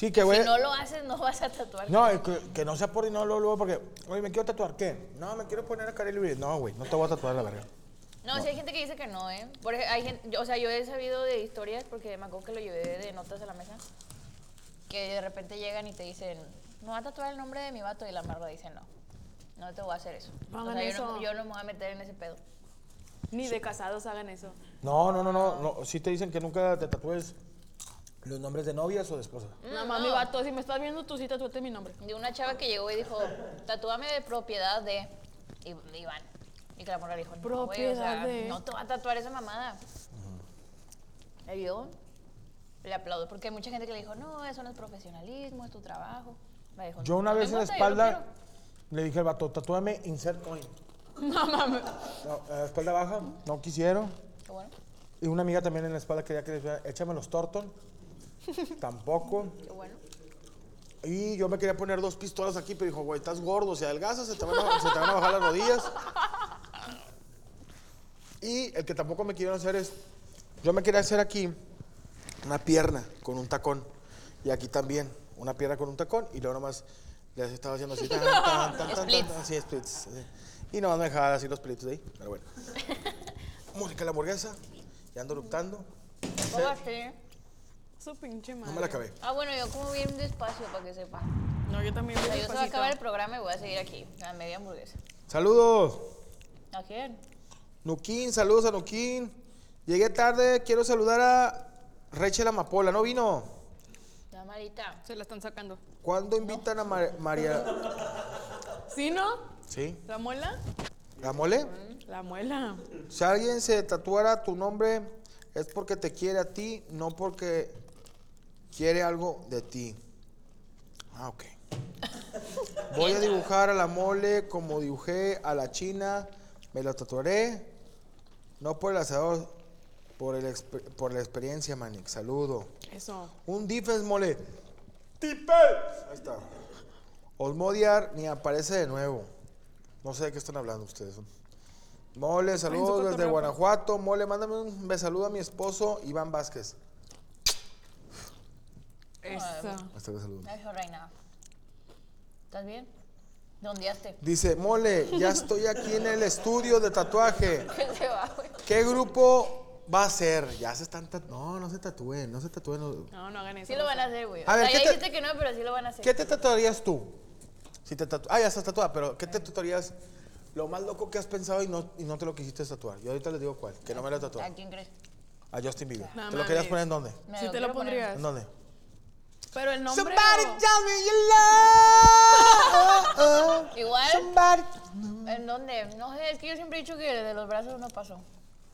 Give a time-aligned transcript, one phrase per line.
[0.00, 0.38] Sí, que güey.
[0.38, 1.90] Si no lo haces, no vas a tatuar.
[1.90, 3.78] No, que, que no sea por y no lo luego porque,
[4.08, 5.10] oye, me quiero tatuar, ¿qué?
[5.18, 6.38] No, me quiero poner a Ruiz.
[6.38, 7.60] No, güey, no te voy a tatuar la verga.
[8.24, 9.46] No, sí hay gente que dice que no, ¿eh?
[9.60, 12.46] Por ej- hay gente, yo- o sea, yo he sabido de historias porque me acuerdo
[12.46, 13.74] que lo llevé de notas a la mesa.
[14.88, 16.38] Que de repente llegan y te dicen,
[16.80, 18.08] no va a tatuar el nombre de mi vato.
[18.08, 18.80] Y la marra dice, no,
[19.58, 20.32] no te voy a hacer eso.
[20.50, 21.20] No o hagan sea, yo no, eso.
[21.22, 22.36] yo no me voy a meter en ese pedo.
[23.32, 24.54] Ni de casados hagan eso.
[24.80, 25.84] No, no, no, no, no.
[25.84, 27.34] Sí te dicen que nunca te tatúes
[28.24, 29.48] los nombres de novias o de esposas.
[29.64, 31.94] Nada más mi vato, si me estás viendo, tú sí tatuate mi nombre.
[32.06, 33.16] De una chava que llegó y dijo,
[33.66, 35.08] tatúame de propiedad de
[35.94, 36.22] Iván.
[36.76, 38.86] Y que la morra dijo, no, güey, o Propiedad sea, de- no te va a
[38.86, 39.76] tatuar esa mamada.
[41.54, 41.86] Y yo
[42.84, 45.70] le aplaudo, porque hay mucha gente que le dijo, no, eso no es profesionalismo, es
[45.70, 46.36] tu trabajo.
[46.76, 48.24] Me dijo, Yo una "No vez en la espalda
[48.90, 50.62] le dije al vato, tatúame insert coin.
[51.20, 51.82] No mames.
[52.24, 54.06] No, la espalda baja, no quisieron.
[54.08, 54.22] quiero".
[54.46, 54.70] Qué bueno,
[55.20, 57.70] Y una amiga también en la espalda quería que le dijera, échame los Torton.
[58.80, 59.52] Tampoco.
[59.62, 59.94] qué bueno.
[61.02, 64.26] Y yo me quería poner dos pistolas aquí, pero dijo, güey, estás gordo, si adelgazas
[64.26, 65.92] se te van a, se te van a bajar las rodillas.
[68.42, 69.92] Y el que tampoco me quiero hacer es,
[70.62, 71.50] yo me quería hacer aquí
[72.44, 73.82] una pierna con un tacón.
[74.44, 76.26] Y aquí también, una pierna con un tacón.
[76.34, 76.84] Y luego nomás
[77.36, 79.30] les estaba haciendo así, tan, tan, tan, Splits.
[79.30, 80.06] así, splits.
[80.06, 80.26] así.
[80.72, 82.44] Y nomás me dejaba así los pelitos de ahí, pero bueno.
[83.74, 84.54] Música de la hamburguesa,
[85.14, 85.84] ya ando eructando.
[88.02, 88.68] Su pinche madre.
[88.68, 89.12] No me la acabé.
[89.20, 91.20] Ah, bueno, yo como bien despacio para que sepa.
[91.70, 93.52] No, yo también O voy sea, yo se va a acabar el programa y voy
[93.52, 94.96] a seguir aquí, a media hamburguesa.
[95.26, 96.00] Saludos.
[96.72, 97.18] ¿A quién?
[97.84, 99.30] Nuquín, saludos a Nuquín.
[99.86, 101.66] Llegué tarde, quiero saludar a
[102.12, 103.44] Rachel Amapola, ¿no vino?
[104.32, 105.00] La Marita.
[105.06, 105.78] Se la están sacando.
[106.02, 107.64] ¿Cuándo invitan a Mar- María?
[108.94, 109.26] ¿Sí, no?
[109.68, 109.96] ¿Sí?
[110.06, 110.58] ¿La muela?
[111.20, 111.66] ¿La mole?
[112.08, 112.76] La muela.
[113.08, 115.02] Si alguien se tatuara tu nombre
[115.54, 117.70] es porque te quiere a ti, no porque
[118.76, 119.96] quiere algo de ti.
[121.14, 121.44] Ah, ok.
[122.96, 126.28] Voy a dibujar a la mole como dibujé a la china,
[126.72, 127.66] me lo tatuaré.
[128.60, 129.46] No por el asador,
[130.18, 132.12] por, el exper- por la experiencia, Manix.
[132.12, 132.66] Saludo.
[132.92, 133.28] Eso.
[133.46, 134.36] Un defense mole.
[135.18, 135.52] ¡Tipe!
[135.52, 136.36] Ahí está.
[137.38, 139.22] Osmodiar ni aparece de nuevo.
[140.04, 141.14] No sé de qué están hablando ustedes.
[142.16, 143.98] Mole, saludos desde Guanajuato.
[143.98, 146.74] Mole, mándame un besaludo a mi esposo, Iván Vázquez.
[149.22, 149.44] Eso.
[149.96, 150.42] Hasta saludo.
[150.42, 151.10] Me dijo Reina.
[152.46, 152.86] ¿Estás bien?
[153.60, 153.92] ¿Dónde?
[154.22, 157.66] Dice, Mole, ya estoy aquí en el estudio de tatuaje.
[158.66, 160.48] ¿Qué grupo va a ser?
[160.58, 161.36] Ya se están tatuando.
[161.36, 162.80] No, no se tatúen, no se tatúen.
[162.80, 162.90] no.
[163.12, 163.66] No, no hagan eso.
[163.72, 164.44] Sí lo van a hacer, güey.
[164.46, 165.88] A O ver, sea, ¿qué ya te- dijiste que no, pero sí lo van a
[165.90, 166.02] hacer.
[166.02, 167.02] ¿Qué te tatuarías tú?
[167.84, 169.92] Si te tatu- ah, ya estás tatuada, pero ¿qué te tatuarías?
[170.54, 172.98] Lo más loco que has pensado y no, y no te lo quisiste tatuar.
[173.00, 174.88] Yo ahorita les digo cuál, que no me lo he ¿A quién crees?
[175.52, 176.08] A Justin Bieber.
[176.16, 177.12] No ¿Te lo querías poner en dónde?
[177.28, 177.74] Me Sí te lo poner.
[177.74, 178.16] pondrías.
[178.16, 178.46] ¿En dónde?
[179.52, 180.04] Pero el nombre.
[180.04, 181.16] Somebody tell me you
[183.16, 183.76] love.
[183.76, 184.10] Igual.
[184.12, 184.62] Somebody.
[185.30, 185.84] ¿En dónde?
[185.96, 188.20] No sé, es que yo siempre he dicho que de los brazos no pasó.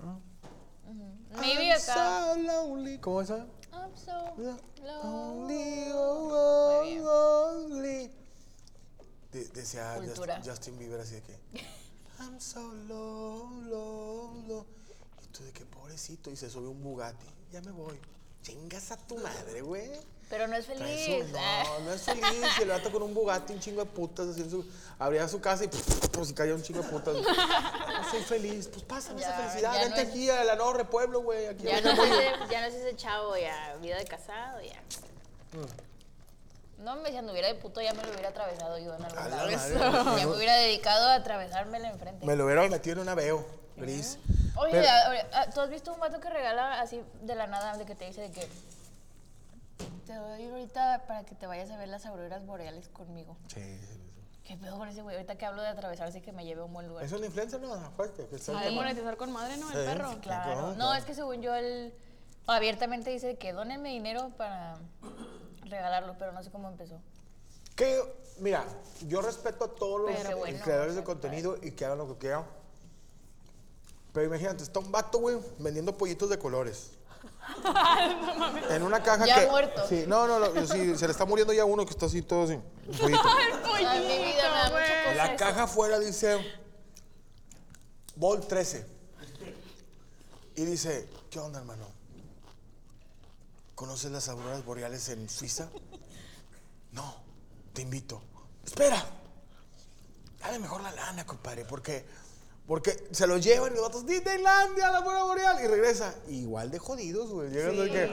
[0.01, 0.21] Ujú.
[1.41, 1.95] Maybe I'm acá.
[1.95, 2.99] so lonely.
[2.99, 3.47] ¿Cómo es esa?
[3.73, 4.13] I'm so
[4.83, 7.01] Lonely, lonely.
[7.05, 8.11] oh, lonely.
[9.33, 10.41] De- decía Cultura.
[10.45, 11.39] Justin, Bieber así de que
[12.21, 14.65] I'm so low.
[15.23, 17.27] Y tú de que pobrecito y se sube un Bugatti.
[17.53, 18.01] Ya me voy.
[18.43, 19.91] Chingas a tu madre, güey.
[20.29, 21.05] Pero no es feliz.
[21.31, 21.63] su- Ah.
[21.79, 22.25] no, no es feliz.
[22.59, 24.27] Y el vato con un Bugatti, un chingo de putas.
[24.29, 24.65] Así su,
[24.99, 27.15] abría su casa y pues caía un chingo de putas.
[27.97, 28.69] No soy feliz.
[28.69, 29.73] Pues pásame esa felicidad.
[29.73, 31.47] Vente no es- aquí a la Norre Pueblo, güey.
[31.47, 33.77] Aquí Ya no, es ese, ya no es ese chavo, ya.
[33.81, 34.81] Vida de casado, ya.
[35.59, 36.83] Mm.
[36.85, 39.47] No, me si anduviera de puto ya me lo hubiera atravesado yo en algún lado.
[39.47, 39.57] madre.
[40.21, 42.27] Ya me hubiera dedicado a atravesármela enfrente.
[42.27, 43.47] Me lo hubiera metido en un aveo
[43.77, 44.19] gris.
[44.57, 47.95] Oye, ah, ¿tú has visto un vato que regala así de la nada, de que
[47.95, 48.47] te dice de que
[50.07, 53.37] te doy ahorita para que te vayas a ver las auroras boreales conmigo?
[53.49, 54.01] Sí, sí, sí.
[54.45, 55.17] ¿Qué pedo con ese güey?
[55.17, 57.05] Ahorita que hablo de atravesarse que me lleve a un buen lugar.
[57.05, 57.91] Es una influencer, ¿no?
[57.93, 58.27] Fuerte.
[58.29, 59.69] Que está monetizar con madre, ¿no?
[59.73, 59.85] El Sí.
[59.85, 60.09] perro.
[60.21, 60.53] Claro.
[60.53, 60.75] Claro.
[60.77, 61.93] No, es que según yo él
[62.47, 64.79] abiertamente dice que dónenme dinero para
[65.65, 67.01] regalarlo, pero no sé cómo empezó.
[67.75, 68.01] Que,
[68.39, 68.65] mira,
[69.09, 72.45] yo respeto a todos los bueno, creadores de contenido y que hagan lo que quieran.
[74.13, 76.93] Pero imagínate, está un vato, güey, vendiendo pollitos de colores.
[78.71, 79.47] en una caja Ya que.
[79.51, 79.87] muerto.
[79.89, 82.45] Sí, no, no, no, sí, se le está muriendo ya uno que está así todo
[82.45, 82.59] así.
[82.93, 83.21] feíto.
[83.75, 85.37] Ay, mi vida, me da mucha cosa La eso.
[85.37, 86.39] caja afuera dice
[88.17, 88.87] Vol 13.
[90.57, 91.87] Y dice, ¿qué onda, hermano?
[93.75, 95.69] ¿Conoces las auroras boreales en Suiza?
[96.93, 97.15] No,
[97.75, 98.23] te invito.
[98.65, 99.05] Espera.
[100.41, 102.07] Dale mejor la lana, compadre, porque
[102.67, 106.79] porque se lo llevan y los vatos Disneylandia, la aurora boreal y regresa igual de
[106.79, 107.51] jodidos, güey.
[107.51, 108.11] Llegan de que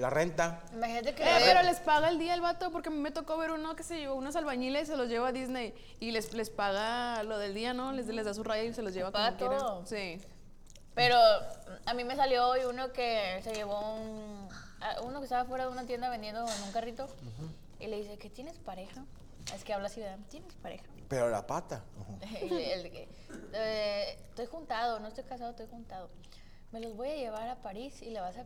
[0.00, 0.62] la renta.
[0.72, 3.36] Imagínate que Eh, pero les paga el día el vato porque a mí me tocó
[3.38, 6.50] ver uno que se llevó unos albañiles, se los lleva a Disney y les, les
[6.50, 7.92] paga lo del día, ¿no?
[7.92, 9.58] Les, les da su raya y se los lleva Paga como quiera.
[9.58, 9.86] todo.
[9.86, 10.20] Sí.
[10.96, 11.16] Pero
[11.86, 14.48] a mí me salió hoy uno que se llevó un.
[14.80, 17.08] a- Uno que estaba fuera de una tienda vendiendo en un carrito.
[17.80, 19.04] Y le dice, ¿qué tienes pareja?
[19.54, 20.18] Es que habla así, ¿verdad?
[20.30, 20.84] ¿Tienes pareja?
[21.14, 21.84] Pero la pata.
[23.52, 26.10] eh, estoy juntado, no estoy casado, estoy juntado.
[26.72, 28.44] Me los voy a llevar a París y le vas a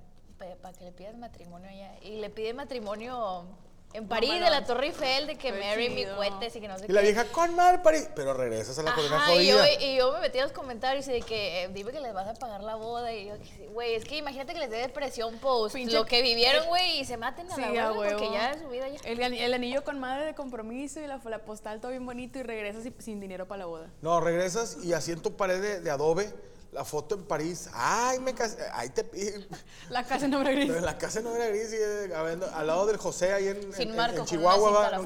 [0.60, 1.98] para que le pidas matrimonio allá.
[2.02, 3.46] Y le pide matrimonio
[3.94, 6.16] en París, de la Torre Eiffel, de que Qué mi chido.
[6.16, 7.06] cohetes y que no sé Y la qué.
[7.06, 8.08] vieja con mal París.
[8.14, 9.80] Pero regresas a la corona Ajá, y yo, jodida.
[9.82, 12.28] y yo me metí a los comentarios y de que eh, dime que les vas
[12.28, 13.12] a pagar la boda.
[13.14, 16.20] Y yo, que- güey, es que imagínate que les dé depresión post Pinche- lo que
[16.22, 18.88] vivieron, güey, y se maten a Sí, la a verga porque ya en su vida
[18.88, 19.00] ya.
[19.04, 22.38] El, ani- el anillo con madre de compromiso y la, la postal todo bien bonito
[22.38, 23.90] y regresas y- sin dinero para la boda.
[24.02, 26.30] No, regresas y así en tu pared de, de adobe,
[26.72, 27.68] la foto en París.
[27.72, 28.58] Ay, me casé.
[28.72, 29.02] Ahí te.
[29.90, 30.70] La casa en nombre gris.
[30.70, 32.12] En la casa no era gris, y, eh,
[32.54, 35.00] al lado del José, ahí en, Sin en- marco, en con Chihuahua.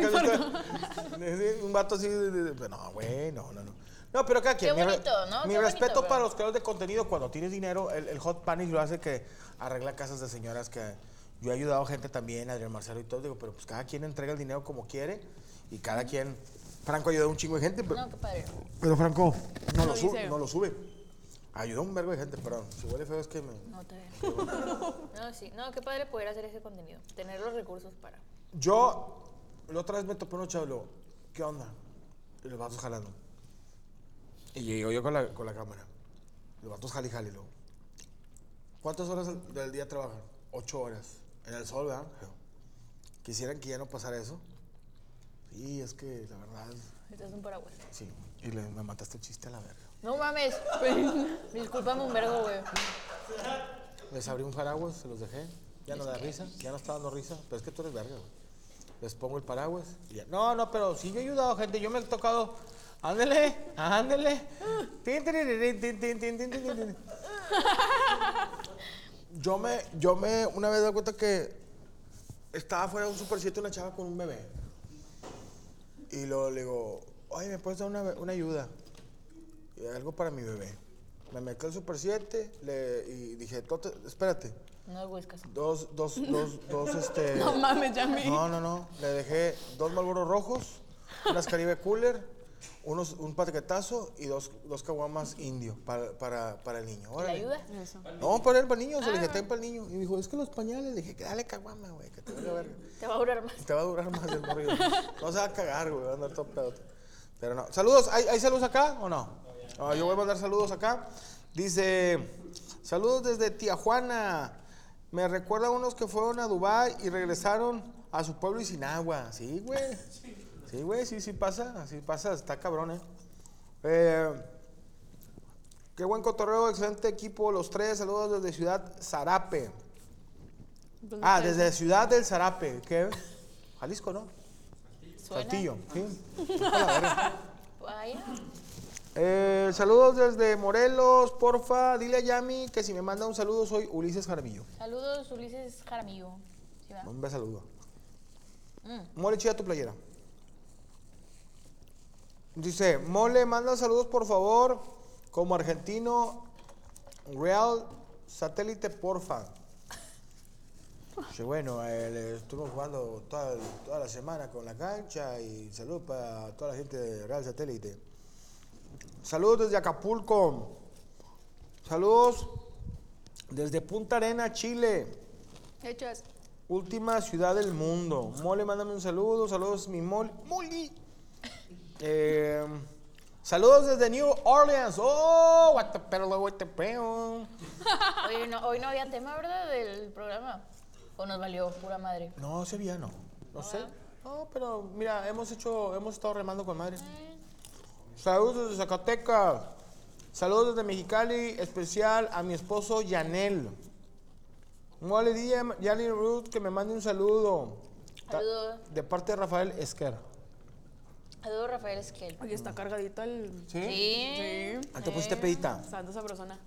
[1.63, 2.09] Un vato así.
[2.09, 3.73] de- de- de- no, güey, no, no, no.
[4.13, 4.75] No, pero cada quien.
[4.75, 5.45] Qué mi bonito, ¿no?
[5.47, 7.09] Mi Qué respeto bonito, para los creadores de contenido.
[7.09, 9.25] Cuando tienes dinero, el, el Hot Panic lo hace que
[9.59, 10.95] arregla casas de señoras que.
[11.41, 13.21] Yo he ayudado a gente también, Adrián Marcelo y todo.
[13.21, 15.21] Digo, pero pues cada quien entrega el dinero como quiere
[15.71, 16.37] y cada quien.
[16.85, 18.45] Franco ayuda a un chingo de gente, pero, No, qué padre.
[18.81, 19.35] pero Franco
[19.77, 20.29] no lo, Lo sube, dice.
[20.29, 20.73] no lo sube.
[21.55, 22.67] Ayudó un vergo de gente, perdón.
[22.73, 23.53] Si huele feo es que me.
[23.69, 25.51] No te No, sí.
[25.55, 26.99] No, qué padre poder hacer ese contenido.
[27.15, 28.19] Tener los recursos para.
[28.55, 29.23] Yo,
[29.69, 30.89] la otra vez me topé uno luego,
[31.35, 31.67] ¿qué onda?
[32.45, 33.11] Y los vatos jalando.
[34.55, 35.85] Y llego yo con la, con la cámara.
[36.63, 37.47] Los vatos jali jali, luego.
[38.83, 40.21] ¿Cuántas horas del- del día trabajan?
[40.53, 41.19] Ocho horas.
[41.47, 42.07] En el sol, ¿verdad?
[43.23, 44.39] Quisieran que ya no pasara eso.
[45.53, 46.67] Sí, es que la verdad,
[47.11, 47.75] Esto es un paraguas.
[47.91, 48.09] sí.
[48.43, 49.82] Y le, me mataste el chiste a la verga.
[50.03, 50.55] No mames.
[51.53, 52.61] Discúlpame un vergo, güey.
[54.13, 55.47] Les abrí un paraguas, se los dejé.
[55.87, 57.37] Ya no da risa, ya no está dando risa.
[57.49, 58.31] Pero es que tú eres verga, güey.
[59.01, 60.25] Les pongo el paraguas y ya.
[60.27, 61.81] No, no, pero sí yo he ayudado a gente.
[61.81, 62.55] Yo me he tocado.
[63.01, 64.41] Ándele, ándele.
[65.03, 65.35] Tin, tin,
[65.81, 66.97] tin, tin, tin, tin, tin.
[69.41, 71.53] Yo me, yo me, una vez me cuenta que
[72.53, 74.39] estaba fuera de un Super 7 una chava con un bebé.
[76.11, 77.01] Y luego le digo,
[77.31, 78.69] oye, ¿me puedes dar una, una ayuda?
[79.95, 80.77] Algo para mi bebé.
[81.33, 84.53] Me metí al Super 7 le, y dije, "Tote, espérate.
[84.87, 85.41] No whiskas.
[85.55, 87.37] Dos, dos, dos, dos, este...
[87.37, 88.25] No mames, ya me.
[88.27, 88.89] No, no, no.
[89.01, 90.81] Le dejé dos Malboros rojos,
[91.31, 92.23] unas Caribe Cooler,
[92.85, 97.09] unos, un paquetazo y dos, dos caguamas indio para, para, para el niño.
[97.11, 97.39] ¿Le Órale.
[97.39, 97.67] ayuda?
[97.81, 98.01] Eso.
[98.21, 99.01] No, para el, para el niño.
[99.03, 99.87] Se le dije, ten para el niño.
[99.89, 100.93] Y me dijo, es que los pañales.
[100.95, 102.73] Le dije, que dale caguama, güey, que te valga verga.
[103.01, 103.55] Te va a durar más.
[103.65, 104.73] Te va a durar más el morrido.
[105.23, 106.75] No se va a cagar, güey, va a andar todo pedo.
[107.41, 107.73] Pero no.
[107.73, 109.41] Saludos, ¿hay, hay saludos acá o no?
[109.79, 111.09] Ah, yo voy a mandar saludos acá.
[111.55, 112.19] Dice,
[112.83, 114.53] saludos desde Tijuana.
[115.11, 118.85] Me recuerda a unos que fueron a Dubái y regresaron a su pueblo y sin
[118.85, 119.31] agua.
[119.33, 119.97] Sí, güey.
[120.71, 121.83] Sí, güey, sí, sí pasa.
[121.83, 123.01] Así pasa, está cabrón, eh.
[123.85, 124.33] Eh,
[125.97, 127.99] Qué buen cotorreo, excelente equipo, los tres.
[127.99, 129.71] Saludos desde Ciudad Zarape.
[131.03, 132.81] ¿Dónde Ah, está desde Ciudad del Zarape.
[132.89, 133.11] ¿Qué?
[133.79, 134.27] Jalisco, ¿no?
[135.23, 136.07] Saltillo, sí.
[137.81, 138.25] Vaya.
[139.15, 141.99] Eh, saludos desde Morelos, porfa.
[141.99, 144.65] Dile a Yami que si me manda un saludo soy Ulises Jaramillo.
[144.79, 146.31] Saludos, Ulises Jaramillo.
[146.87, 147.03] ¿Sí, va?
[147.07, 147.63] Un saludo.
[148.85, 149.21] Mm.
[149.21, 149.95] Mole, chida tu playera.
[152.55, 154.81] Dice, Mole, manda saludos por favor.
[155.31, 156.45] Como argentino,
[157.35, 157.87] Real
[158.27, 159.45] Satélite, porfa.
[161.35, 166.57] Sí, bueno, eh, estuvimos jugando toda, toda la semana con la cancha y saludos para
[166.57, 168.12] toda la gente de Real Satélite.
[169.23, 170.69] Saludos desde Acapulco.
[171.89, 172.49] Saludos
[173.51, 175.07] desde Punta Arena, Chile.
[175.83, 176.25] Hechas.
[176.69, 178.33] Última ciudad del mundo.
[178.43, 179.49] Mole, mándame un saludo.
[179.49, 180.31] Saludos, mi mole.
[180.47, 180.91] Moli.
[182.01, 182.67] Eh,
[183.43, 184.97] saludos desde New Orleans.
[184.99, 187.47] Oh, what the pero what the pero.
[188.29, 189.69] Oye, no, hoy no había tema, ¿verdad?
[189.69, 190.63] Del programa.
[191.17, 192.33] ¿O nos valió pura madre?
[192.39, 193.11] No, ese día no.
[193.53, 193.79] No sé.
[194.25, 196.97] No, pero mira, hemos hecho, hemos estado remando con madre.
[198.17, 199.63] Saludos desde Zacatecas.
[200.33, 203.69] Saludos desde Mexicali, especial a mi esposo Yanel.
[205.01, 207.77] Mole, dile a Yanni Ruth que me mande un saludo.
[208.27, 208.79] Ta- Saludo.
[208.91, 210.15] De parte de Rafael Esquer.
[211.43, 212.39] Saludos, Rafael Esquel.
[212.41, 213.65] Oye, está cargadito el...
[213.67, 213.81] ¿Sí?
[213.83, 214.79] Sí.
[214.83, 214.89] Sí.
[214.95, 215.83] Ah, te pusiste pedita.
[215.85, 216.59] Santa sabrosona.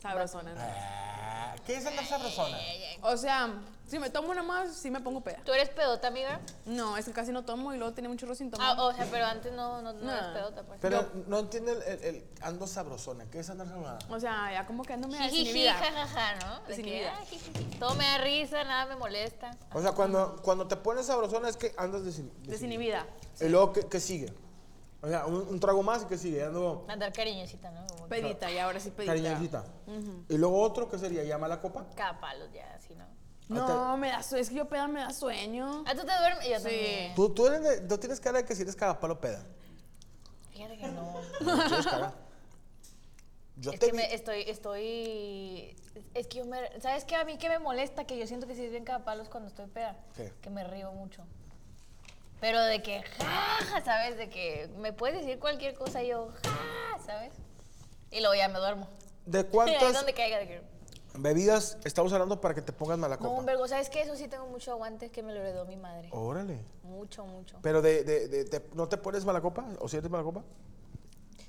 [0.00, 0.54] Sabrosona.
[0.56, 2.56] Ah, ¿Qué es la sabrosona?
[3.02, 3.52] O sea,
[3.90, 5.40] si me tomo una más, sí me pongo peda.
[5.44, 6.40] ¿Tú eres pedota, amiga?
[6.64, 8.76] No, es que casi no tomo y luego tenía chorro sin tomar.
[8.78, 10.16] Ah, o sea, pero antes no, no, no Nah.
[10.16, 10.78] eres pedota, pues.
[10.80, 13.24] Pero no entiendo el, el- el ando sabrosona.
[13.30, 13.98] ¿Qué es andar sabrosona?
[14.08, 15.74] O sea, ya como que ando media Jijiji, desinhibida.
[15.74, 16.54] jajaja, ¿no?
[16.60, 17.16] De que, Desinhibida.
[17.18, 17.64] ah, jijiji.
[17.78, 19.50] Todo me da risa, nada me molesta.
[19.72, 23.04] O sea, cuando, cuando te pones sabrosona es que andas desin- desinhibida.
[23.04, 23.06] Desinhibida.
[23.40, 24.32] Y luego, ¿qué, qué sigue?
[25.02, 26.44] O sea, un, un trago más y ¿qué sigue?
[26.44, 27.86] Ando Andar cariñosita, ¿no?
[27.86, 29.12] Como que Pedita, y ahora sí pedita.
[29.12, 29.64] cariñosita.
[30.28, 31.24] Y luego otro, ¿qué sería?
[31.24, 31.86] ¿Llama la copa?
[31.96, 33.04] Cada palo ya, así, ¿no?
[33.54, 34.42] No, me da sueño.
[34.42, 35.84] Es que yo peda me da sueño.
[35.86, 36.62] Ah, tú te duermes y yo Sí.
[36.64, 37.14] también.
[37.14, 39.44] Tú, tú, eres de- tú tienes cara de que si eres cagapalo peda.
[40.52, 41.20] Fíjate que no.
[41.40, 42.14] No tienes cara.
[43.56, 45.76] Yo es te que vi- me estoy, estoy.
[46.14, 46.80] Es que yo me.
[46.80, 47.16] ¿Sabes qué?
[47.16, 49.48] A mí que me molesta que yo siento que si es bien cada palos cuando
[49.48, 49.96] estoy peda.
[50.16, 50.32] ¿Qué?
[50.40, 51.24] Que me río mucho.
[52.40, 54.16] Pero de que, ja, ¿sabes?
[54.16, 57.32] De que me puedes decir cualquier cosa y yo, ja, ¿sabes?
[58.10, 58.88] Y luego ya me duermo.
[59.26, 60.62] ¿De Ahí es cuántas donde caiga de que.
[61.14, 63.46] Bebidas estamos hablando para que te pongas mala No, un copa?
[63.46, 63.68] vergo.
[63.68, 64.02] ¿Sabes qué?
[64.02, 66.08] Eso sí tengo mucho aguante que me lo heredó mi madre.
[66.12, 66.60] Órale.
[66.82, 67.58] Mucho, mucho.
[67.62, 69.66] Pero de, de, de- ¿no te pones mala copa?
[69.80, 70.42] ¿O si eres mala copa?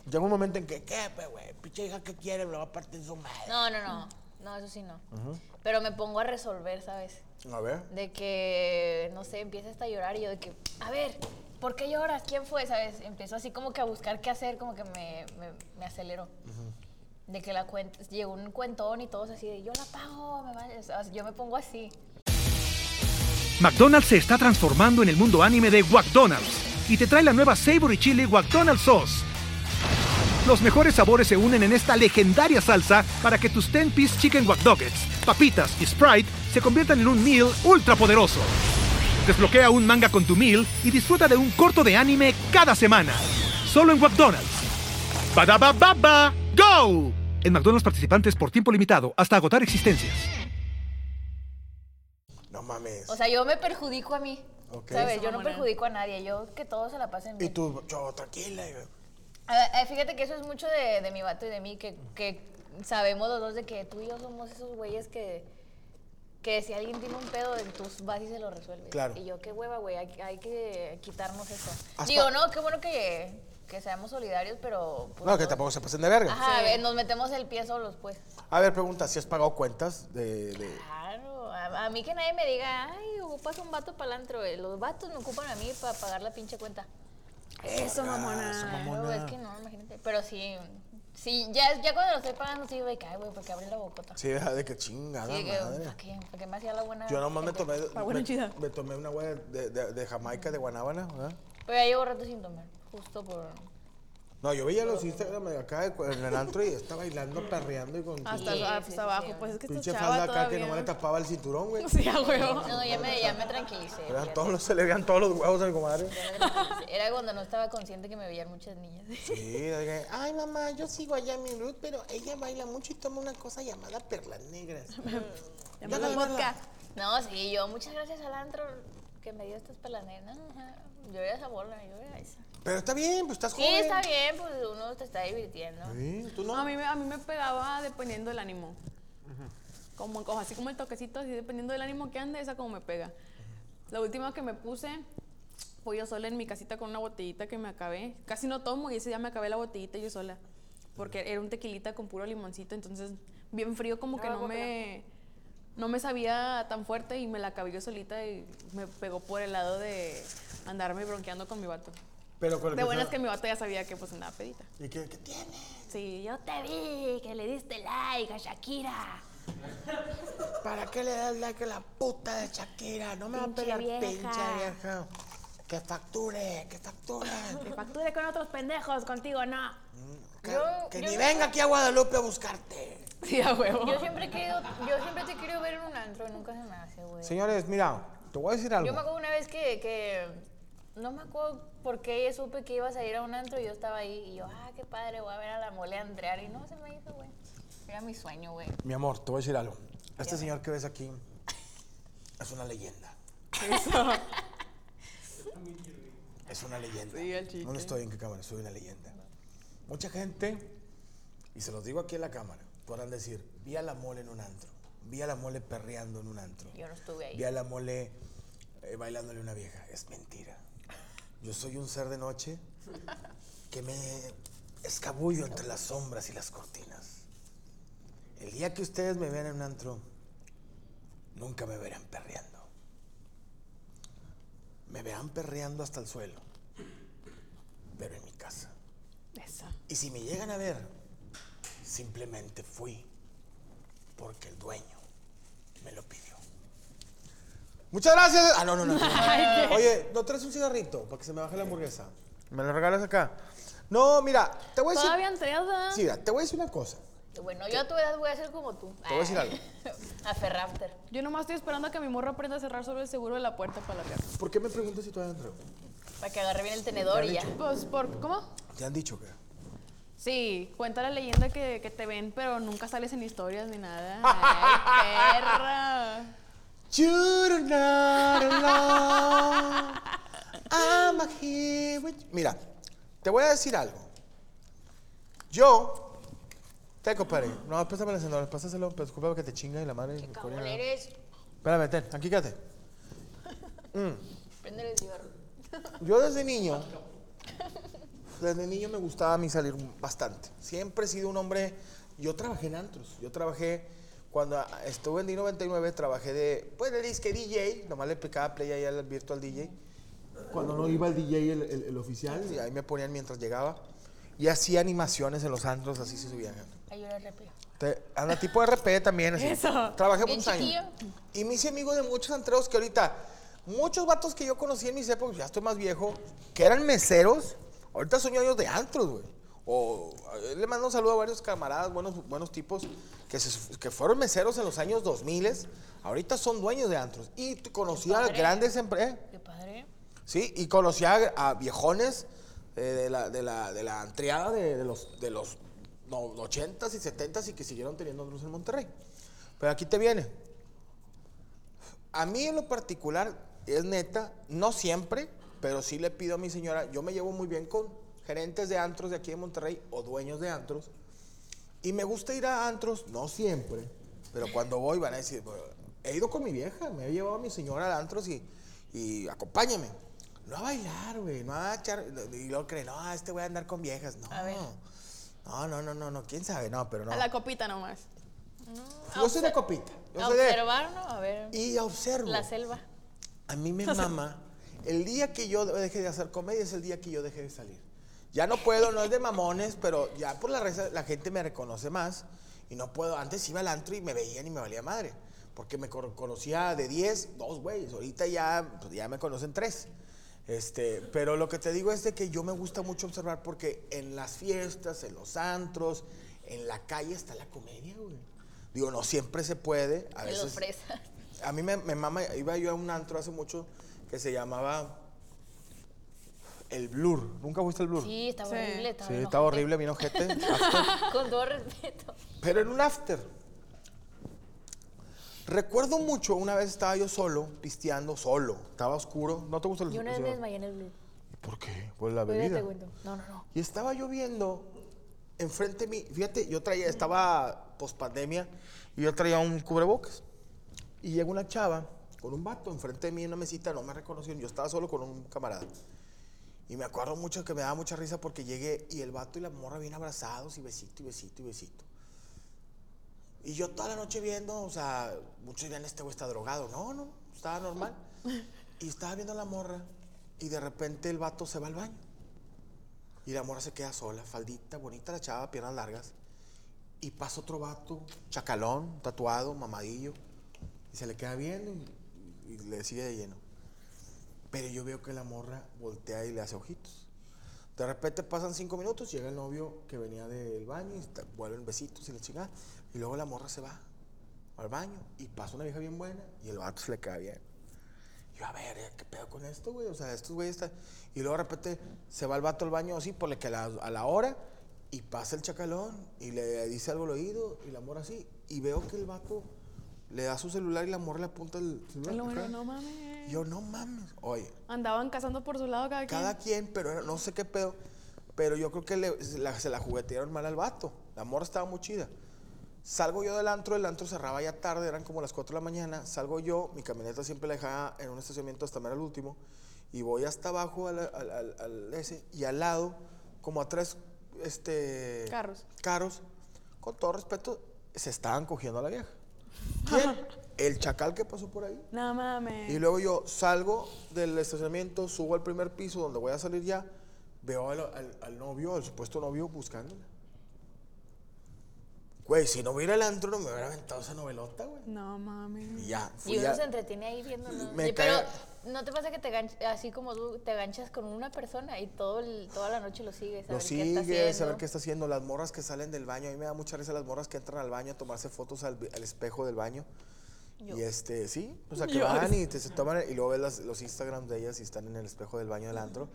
[0.06, 1.54] Llega un momento en que, ¿qué, güey?
[1.62, 3.38] Pinche hija que quiere, me lo va a partir su madre.
[3.48, 4.10] No, no, no.
[4.44, 5.00] No, eso sí no.
[5.62, 7.22] Pero me pongo a resolver, ¿sabes?
[7.52, 7.84] A ver.
[7.90, 11.16] De que, no sé, empieza hasta a llorar y yo de que, a ver,
[11.60, 12.24] ¿por qué lloras?
[12.26, 12.66] ¿Quién fue?
[12.66, 13.02] ¿Sabes?
[13.02, 16.28] Empiezo así como que a buscar qué hacer, como que me, me, me acelero.
[17.28, 20.44] De que la cuenta, llegó un cuentón y todos así de, yo la pago,
[21.14, 21.90] yo me pongo así.
[23.62, 27.56] McDonald's se está transformando en el mundo anime de McDonald's y te trae la nueva
[27.56, 29.24] Savory Chili McDonald's Sauce.
[30.48, 34.60] Los mejores sabores se unen en esta legendaria salsa para que tus 10-piece chicken wack
[35.24, 38.40] papitas y Sprite se conviertan en un meal ultra poderoso.
[39.28, 43.14] Desbloquea un manga con tu meal y disfruta de un corto de anime cada semana.
[43.72, 44.50] Solo en McDonald's.
[45.36, 47.12] Baba, go!
[47.44, 50.14] En McDonald's participantes por tiempo limitado hasta agotar existencias.
[52.52, 53.10] No mames.
[53.10, 54.40] O sea, yo me perjudico a mí.
[54.74, 54.92] Ok.
[54.92, 55.22] ¿Sabes?
[55.22, 56.24] Yo no perjudico a nadie.
[56.24, 57.54] Yo que todos se la pasen y bien.
[57.54, 58.68] tú, yo, tranquila.
[58.68, 61.96] y- eh, Fíjate que eso es mucho de, de mi vato y de mí, que,
[62.16, 62.42] que
[62.86, 65.44] sabemos los dos de que tú y yo somos esos güeyes que,
[66.42, 68.90] que si alguien tiene un pedo, tú vas y se lo resuelves.
[68.92, 69.14] Claro.
[69.18, 71.72] Y yo, qué hueva, güey, hay, hay que quitarnos eso.
[71.98, 73.34] Hasta- Digo, no, qué bueno que,
[73.72, 75.10] que seamos solidarios, pero...
[75.16, 76.34] pues, No, que tampoco se pasen de verga.
[76.34, 76.60] Ajá, Sí.
[76.60, 78.18] a ver, nos metemos el pie solos, pues.
[78.50, 80.52] A ver, pregunta, si has pagado cuentas de...
[80.58, 84.22] de- Claro, a, a mí que nadie me diga, ay, ocupas un vato para el
[84.22, 84.40] antro.
[84.40, 84.58] güey".
[84.58, 86.86] Los vatos me ocupan a mí para pagar la pinche cuenta.
[87.64, 88.52] Eso, mamona.
[88.52, 89.16] Eso, mamona.
[89.16, 90.00] es que no, imagínate.
[90.04, 90.58] Pero sí,
[91.14, 93.78] sí, ya, ya cuando lo estoy pagando, sí, güey, que, ay, güey, porque abrí la
[93.78, 94.18] bocota.
[94.18, 95.84] Sí, deja de que chingada Sí, que, madre.
[95.86, 96.20] ¿para qué?
[96.32, 97.08] ¿Para qué me hacía la buena?
[97.08, 98.52] Yo nomás me tomé, La buena me, chida.
[98.60, 101.32] me tomé una hueá de, de, de Jamaica, de Guanábana, ¿verdad?
[101.66, 103.50] Pero ya llevo rato sin tomar, justo por...
[104.44, 108.02] No, yo veía los Instagram de acá en el antro y está bailando, perreando y
[108.02, 109.28] con Hasta, Sí, hasta sí, abajo.
[109.28, 109.34] sí.
[109.38, 110.60] Pues es que pinche chava falda acá que todavía.
[110.62, 111.88] nomás le tapaba el cinturón, güey.
[111.88, 112.62] Sí, a huevo.
[112.68, 114.08] No, ya me, ya me tranquilicé.
[114.10, 116.10] Eran todos los- se le veían todos los huevos a mi comadre.
[116.90, 119.06] Era cuando no estaba consciente que me veían muchas niñas.
[119.26, 123.22] Sí, que, ay mamá, yo sigo allá mi Ruth, pero ella baila mucho y toma
[123.22, 124.88] una cosa llamada perlas negras.
[125.80, 126.64] Llamando al podcast.
[126.96, 128.64] No, sí, yo, muchas gracias al antro
[129.22, 130.36] que me dio estas pelaneras.
[130.50, 130.76] Ajá,
[131.14, 132.40] Yo era esa bola, yo era esa.
[132.64, 133.76] Pero está bien, pues estás Sí, joven.
[133.82, 135.82] está bien, pues uno te está divirtiendo.
[135.96, 136.56] Sí, tú no.
[136.56, 138.76] A mí, me, a mí me pegaba dependiendo del ánimo.
[139.96, 142.82] como, como- así como el toquecito, así dependiendo del ánimo que ande, esa como me
[142.82, 143.12] pega.
[143.92, 144.90] La última que me puse
[145.84, 148.16] fue yo sola en mi casita con una botellita que me acabé.
[148.26, 150.38] Casi no tomo y ese día me acabé la botellita yo sola.
[150.96, 153.12] Porque era un tequilita con puro limoncito, entonces
[153.52, 155.04] bien frío como que no me,
[155.76, 159.42] no me sabía tan fuerte y me la acabé yo solita y me pegó por
[159.42, 160.24] el lado de
[160.66, 161.92] andarme bronqueando con mi vato.
[162.40, 164.64] Pero con el De buenas que mi vato ya sabía que pues andaba pedita.
[164.80, 165.52] ¿Y qué, qué tiene?
[165.90, 169.22] Sí, yo te vi, que le diste like a Shakira.
[170.64, 173.16] ¿Para qué le das like a la puta de Shakira?
[173.16, 174.00] No me va a pegar vieja.
[174.00, 175.06] pinche vieja.
[175.68, 177.30] Que facture, que facture.
[177.64, 179.72] Que facture con otros pendejos, contigo no.
[180.44, 183.06] Que, Yo- que yo ni no- venga aquí a Guadalupe a buscarte.
[183.24, 183.86] Sí, a huevo.
[183.86, 186.54] Yo siempre he querido, yo siempre te he querido ver en un antro y nunca
[186.54, 187.24] se me hace, güey.
[187.24, 188.02] Señores, mira,
[188.34, 188.88] te voy a decir algo.
[188.88, 190.28] Yo me acuerdo una vez que, que
[190.96, 193.72] no me acuerdo por qué supe que ibas a ir a un antro y yo
[193.72, 196.48] estaba ahí y yo, ah, qué padre, voy a ver a la mole Andrear y
[196.48, 197.30] no se me hizo, güey.
[197.88, 198.68] Era mi sueño, güey.
[198.84, 199.78] Mi amor, te voy a decir algo.
[200.18, 201.10] Este señor que ves aquí
[202.40, 203.16] es una leyenda.
[206.50, 207.18] Es una leyenda.
[207.18, 207.66] Sí, el chique.
[207.66, 209.14] No estoy en qué cámara, soy una leyenda.
[209.88, 210.58] Mucha gente,
[211.56, 214.30] y se los digo aquí en la cámara, podrán decir, vi a la mole en
[214.30, 214.70] un antro.
[215.04, 216.70] vi a la mole perreando en un antro.
[216.76, 217.38] Yo no estuve ahí.
[217.38, 218.12] Vi a la mole
[218.84, 219.86] eh, bailándole a una vieja.
[219.90, 220.61] Es mentira.
[221.42, 222.60] Yo soy un ser de noche
[223.72, 223.96] que me
[224.84, 227.22] escabullo entre las sombras y las cortinas.
[228.40, 230.00] El día que ustedes me vean en un antro,
[231.36, 232.60] nunca me verán perreando.
[234.90, 236.40] Me verán perreando hasta el suelo,
[237.98, 238.72] pero en mi casa.
[239.34, 239.66] Eso.
[239.88, 240.78] Y si me llegan a ver,
[241.84, 243.06] simplemente fui
[244.16, 245.00] porque el dueño
[245.84, 246.31] me lo pidió.
[247.92, 248.54] Muchas gracias.
[248.58, 248.94] Ah, no, no, no.
[249.76, 252.06] Oye, ¿no traes un cigarrito para que se me baje la hamburguesa?
[252.50, 253.32] ¿Me lo regalas acá?
[253.90, 255.08] No, mira, te voy a decir.
[255.08, 255.92] Todavía entrada.
[255.92, 256.98] Sí, mira, te voy a decir una cosa.
[257.44, 258.94] Bueno, yo a tu edad voy a ser como tú.
[259.04, 259.56] Te voy a decir algo.
[260.26, 260.94] a Ferrafter.
[261.12, 263.42] Yo nomás estoy esperando a que mi morro aprenda a cerrar solo el seguro de
[263.42, 264.20] la puerta para largar.
[264.40, 265.52] ¿Por qué me preguntas si todavía entré?
[266.20, 267.44] Para que agarre bien el tenedor y ya.
[267.58, 268.42] Pues, por, ¿cómo?
[268.78, 269.26] ¿Te han dicho que?
[270.18, 274.20] Sí, cuenta la leyenda que, que te ven, pero nunca sales en historias ni nada.
[274.24, 276.41] Ay, perra.
[276.94, 279.94] You're not alone.
[280.72, 282.28] I'm here with you.
[282.34, 282.58] Mira,
[283.22, 283.98] te voy a decir algo.
[285.50, 286.20] Yo,
[287.02, 287.50] te compadre.
[287.68, 290.16] No, pásame el encendedor, pásaselo, pero disculpa que te chinga y la madre.
[290.20, 291.10] me Cabrón eres.
[291.58, 292.56] Espérame, ten, aquí quédate.
[294.62, 295.30] Prende el cigarro.
[296.02, 296.84] Yo desde niño,
[298.42, 300.50] desde niño me gustaba a mí salir bastante.
[300.60, 301.74] Siempre he sido un hombre,
[302.18, 303.88] yo trabajé en antros, yo trabajé,
[304.32, 308.86] cuando estuve en D99, trabajé de, pues le que DJ, nomás le picaba play ahí
[308.86, 309.70] al virtual DJ.
[310.54, 313.76] Cuando no iba el DJ, el, el- el oficial, y ahí me ponían mientras llegaba.
[314.40, 316.56] Y hacía animaciones en los antros, así se subían.
[316.90, 317.52] Ay, yo era rápido.
[317.78, 319.36] Te- Anda tipo RP también.
[319.36, 319.46] Así.
[319.48, 319.94] Eso.
[319.96, 320.86] Trabajé muchos años.
[321.34, 323.14] Y me hice amigo de muchos antreros que ahorita,
[323.66, 326.14] muchos vatos que yo conocí en mis épocas, ya estoy más viejo,
[326.54, 327.56] que eran meseros,
[327.94, 329.24] ahorita son ñoños de antros, güey.
[329.66, 330.14] O
[330.44, 332.84] eh, le mando un saludo a varios camaradas, buenos, buenos tipos,
[333.30, 335.50] que, se- que fueron meseros en los años 2000,
[336.04, 337.30] ahorita son dueños de antros.
[337.36, 339.18] Y conocí a grandes empresas.
[339.30, 339.86] Qué padre.
[340.26, 342.26] Sí, y conocí a, a viejones
[342.76, 345.58] eh, de, la, de, la, de la antriada de, de los, de los
[346.10, 348.88] no, 80s y 70s y que siguieron teniendo antros en Monterrey.
[349.60, 350.28] Pero aquí te viene.
[352.14, 353.34] A mí en lo particular,
[353.68, 355.30] es neta, no siempre,
[355.62, 357.88] pero sí le pido a mi señora, yo me llevo muy bien con
[358.26, 360.90] gerentes de antros de aquí de Monterrey o dueños de antros.
[361.84, 363.90] Y me gusta ir a antros, no siempre,
[364.34, 365.64] pero cuando voy van a decir, "Bueno,
[366.04, 368.44] he ido con mi vieja, me he llevado a mi señora al antros y,
[368.94, 369.88] y acompáñame.
[370.48, 373.66] No a bailar, güey, no a echar, y luego creen, no, este voy a andar
[373.66, 374.32] con viejas, no.
[374.32, 374.58] A ver.
[375.46, 377.12] No, no, no, no, no, quién sabe, no, pero no.
[377.12, 378.02] A la copita nomás.
[379.16, 379.92] Yo soy de copita.
[380.14, 381.00] Yo A soy de, observar, ¿no?
[381.02, 381.54] A ver.
[381.56, 382.30] y observo.
[382.30, 382.80] La selva.
[383.48, 384.38] A mí me mama.
[384.86, 387.50] El día que yo deje de hacer comedia es el día que yo deje de
[387.50, 387.80] salir.
[388.34, 391.44] Ya no puedo, no es de mamones, pero ya por la reza la gente me
[391.44, 392.26] reconoce más.
[392.70, 393.18] Y no puedo.
[393.18, 395.14] Antes iba al antro y me veían y me valía madre.
[395.54, 397.92] Porque me conocía de 10, dos güeyes.
[397.92, 399.90] Ahorita ya, pues, ya me conocen tres.
[400.48, 403.86] Este, pero lo que te digo es de que yo me gusta mucho observar porque
[403.92, 406.06] en las fiestas, en los antros,
[406.46, 408.18] en la calle está la comedia, güey.
[408.74, 410.08] Digo, no siempre se puede.
[410.16, 410.56] A veces,
[411.44, 413.66] a mí me, me mama, iba yo a un antro hace mucho
[414.10, 415.01] que se llamaba
[416.72, 417.22] El Blur.
[417.42, 418.04] ¿Nunca fuiste el Blur?
[418.04, 418.56] Sí, estaba Sí.
[418.56, 418.90] horrible.
[418.90, 419.56] Estaba Sí, bien estaba ojete.
[419.58, 420.24] horrible, vino gente.
[420.24, 421.12] after.
[421.12, 422.16] Con todo respeto.
[422.42, 423.20] Pero en un after.
[425.48, 428.58] Recuerdo mucho, una vez estaba yo solo, pisteando, solo.
[428.72, 429.46] Estaba oscuro.
[429.50, 430.92] ¿No te gusta el Yo una vez me desmayé en el blue.
[431.42, 431.92] ¿Por qué?
[431.98, 432.60] Pues la Pero ya bebida.
[432.60, 432.86] te cuento.
[433.04, 433.46] No, no, no.
[433.54, 434.64] Y estaba yo viendo
[435.40, 438.48] enfrente de mí, fíjate, yo traía, estaba post pandemia
[438.96, 440.24] y yo traía un cubrebocas.
[441.02, 441.84] Y llega una chava
[442.22, 444.88] con un vato enfrente de mí en una mesita, no me reconocieron, yo estaba solo
[444.88, 445.64] con un camarada.
[446.72, 449.42] Y me acuerdo mucho que me daba mucha risa porque llegué y el vato y
[449.42, 451.84] la morra bien abrazados y besito y besito y besito.
[453.44, 456.70] Y yo toda la noche viendo, o sea, muchos dirían, este güey está drogado.
[456.70, 457.94] No, no, estaba normal.
[458.80, 459.84] Y estaba viendo a la morra
[460.40, 461.98] y de repente el vato se va al baño.
[463.26, 466.14] Y la morra se queda sola, faldita, bonita la chava, piernas largas.
[467.02, 470.14] Y pasa otro vato, chacalón, tatuado, mamadillo.
[470.94, 473.51] Y se le queda viendo y, y le sigue de lleno.
[474.52, 477.08] Pero yo veo que la morra voltea y le hace ojitos.
[477.78, 482.08] De repente pasan cinco minutos, llega el novio que venía del baño y vuelven besitos
[482.10, 482.50] y la chingada.
[482.94, 483.80] Y luego la morra se va
[484.58, 487.40] al baño y pasa una vieja bien buena y el vato se le queda bien.
[488.38, 489.88] Yo, a ver, ¿qué pedo con esto, güey?
[489.88, 490.72] O sea, estos güeyes están...
[491.16, 493.66] Y luego de repente se va el vato al baño así, por que a la,
[493.66, 494.38] a la hora,
[494.92, 498.60] y pasa el chacalón, y le dice algo al oído, y la morra así, y
[498.60, 499.44] veo que el vato
[500.10, 502.16] le da su celular y la morra le apunta el celular.
[502.16, 503.11] Lo bueno, no mames.
[503.30, 504.14] Yo, no mames.
[504.22, 506.20] Oye, Andaban cazando por su lado cada quien.
[506.22, 507.76] cada quien, pero era- no sé qué pedo.
[508.36, 510.92] Pero yo creo que le- se, la, se la juguetearon mal al vato.
[511.16, 512.08] La morra estaba muy chida.
[512.84, 515.64] Salgo yo del antro, el antro cerraba ya tarde, eran como las 4 de la
[515.64, 516.06] mañana.
[516.06, 519.38] Salgo yo, mi camioneta siempre la dejaba en un estacionamiento hasta mero el último.
[519.92, 522.96] Y voy hasta abajo al, al- al- al ese, y al lado,
[523.42, 523.98] como a tres
[524.44, 525.66] este, Carros.
[525.82, 526.22] carros,
[526.80, 527.60] con todo respeto,
[527.94, 529.08] se estaban cogiendo a la vieja.
[529.90, 530.16] ¿Quién?
[530.68, 531.82] El chacal que pasó por ahí.
[531.92, 532.70] No mames.
[532.72, 536.86] Y luego yo salgo del estacionamiento, subo al primer piso donde voy a salir ya,
[537.42, 540.02] veo al, al- al novio, al supuesto novio, buscándola.
[542.28, 544.84] Güey, si no hubiera el antro, no me hubiera aventado esa novelota, güey.
[544.86, 545.68] No mames.
[545.84, 547.74] Y ya, fui Y uno a- se entretiene ahí viéndolo.
[547.74, 548.28] Me Sí, pero caga-
[548.68, 551.88] ¿no te pasa que te ganch- así como tú te ganchas con una persona y
[551.88, 553.50] todo el- toda la noche lo sigues?
[553.50, 554.58] A Lo ver qué está sigue, saber haciendo?
[554.58, 555.08] qué está haciendo.
[555.08, 556.30] Las morras que salen del baño.
[556.30, 558.64] A mí me da mucha risa las morras que entran al baño a tomarse fotos
[558.64, 559.84] al, al espejo del baño.
[560.66, 560.78] Yo.
[560.78, 562.06] Y este, sí, o sea, que Yo.
[562.06, 564.88] van y te, se toman, y luego ves las- los Instagrams de ellas y están
[564.88, 566.08] en el espejo del baño del antro.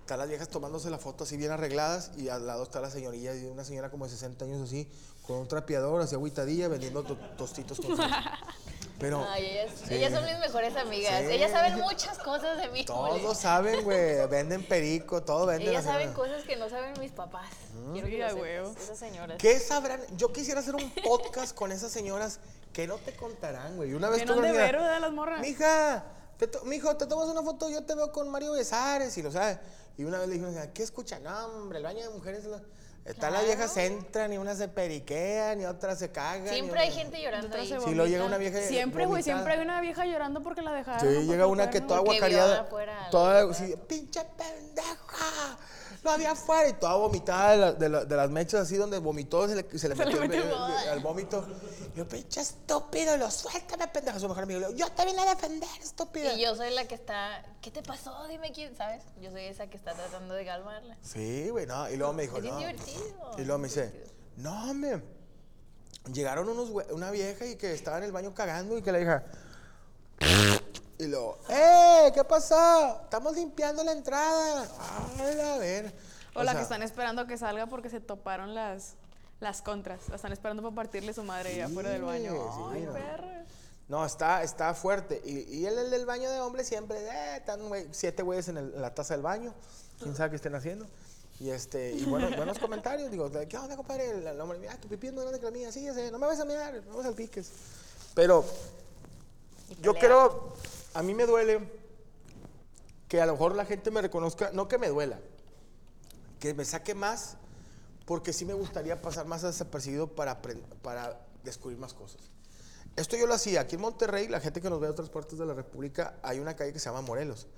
[0.00, 3.34] Están las viejas tomándose la foto así bien arregladas y al lado está la señorilla,
[3.34, 4.86] y una señora como de 60 años así,
[5.26, 7.96] con un trapeador así agüitadilla vendiendo to- tostitos con.
[8.98, 9.94] Pero Ay, ellas, Sí.
[9.94, 11.20] ellas son mis mejores amigas.
[11.20, 11.32] Sí.
[11.32, 12.84] Ellas saben muchas cosas de mí.
[12.84, 13.34] todos Juli.
[13.34, 15.68] saben, güey, venden perico, todo venden.
[15.70, 17.50] Ellas las saben cosas que no saben mis papás.
[17.92, 18.74] Quiero que lo huevo.
[18.78, 19.36] Esas señoras.
[19.38, 20.00] ¿Qué sabrán?
[20.16, 22.38] Yo quisiera hacer un podcast con esas señoras
[22.72, 23.90] que no te contarán, güey.
[23.90, 25.40] Y Una vez Que tú no de mira, ver, ¿verdad, las morras?
[25.40, 26.04] Mija,
[26.38, 29.58] te mijo, te tomas una foto, yo te veo con Mario Besares y lo sabes.
[29.96, 31.22] Y una vez le dijeron, ¿qué escuchan?
[31.24, 32.44] No, hombre, el baño de mujeres.
[32.44, 32.60] lo-
[33.04, 33.46] Están las Claro.
[33.58, 36.46] viejas entran y unas se periquean y otras se cagan.
[36.46, 37.68] y Siempre hay gente llorando ahí.
[37.68, 40.72] se Sí, luego llega una vieja Siempre, güey, siempre hay una vieja llorando porque la
[40.72, 41.00] dejaron.
[41.00, 42.66] Sí, llega una que toda aguacareada.
[43.10, 45.58] Toda, sí, pinche pendeja.
[46.04, 48.98] Lo había afuera y toda vomitada de, la- de la- de las mechas así donde
[48.98, 51.46] vomitó, se le, se le metió, el- metió el- al vómito.
[51.94, 54.18] Y yo, pinche estúpido, lo suéltame, pendeja.
[54.20, 56.34] Su mejor amigo le digo, yo te vine a defender, estúpida.
[56.34, 57.42] Y yo soy la que está.
[57.62, 58.26] ¿Qué te pasó?
[58.28, 59.02] Dime quién, ¿sabes?
[59.22, 60.96] Yo soy esa que está tratando de calmarla.
[61.00, 61.88] Sí, güey, no.
[61.88, 62.58] Y luego me dijo, Es no.
[62.58, 64.04] divertido, Y luego me dice,
[64.36, 65.02] no, hombre.
[66.12, 69.24] Llegaron unos, una vieja y que estaba en el baño cagando y que la hija.
[70.98, 72.10] Y luego, ¡eh!
[72.14, 73.00] ¿Qué pasó?
[73.02, 74.68] Estamos limpiando la entrada.
[75.18, 75.92] Ay, a ver.
[76.34, 78.94] O, la sea, que están esperando que salga porque se toparon las,
[79.40, 80.08] las contras.
[80.08, 82.32] La están esperando para partirle su madre allá afuera del baño.
[82.32, 82.92] Sí, Ay, no.
[82.92, 83.44] perra.
[83.88, 85.20] No, está, está fuerte.
[85.24, 88.94] Y, y el, el del baño de hombre siempre, eh, están siete güeyes en, la
[88.94, 89.52] taza del baño.
[90.00, 90.86] ¿Quién sabe qué estén haciendo?
[91.40, 93.10] Y, este, y bueno, buenos comentarios.
[93.10, 94.10] Digo, ¿qué onda, compadre?
[94.10, 95.72] El, el hombre, mira, tu pipí es más grande que la mía.
[95.72, 97.50] Sí, ya sé, no me vas a mirar, no me salpiques.
[98.14, 98.44] Pero
[99.82, 100.28] yo pelea.
[100.94, 101.68] A mí me duele
[103.08, 105.18] que a lo mejor la gente me reconozca, no que me duela,
[106.40, 107.36] que me saque más,
[108.06, 110.40] porque sí me gustaría pasar más desapercibido para,
[110.82, 112.20] para descubrir más cosas.
[112.96, 115.38] Esto yo lo hacía aquí en Monterrey, la gente que nos ve de otras partes
[115.38, 117.48] de la República, hay una calle que se llama Morelos.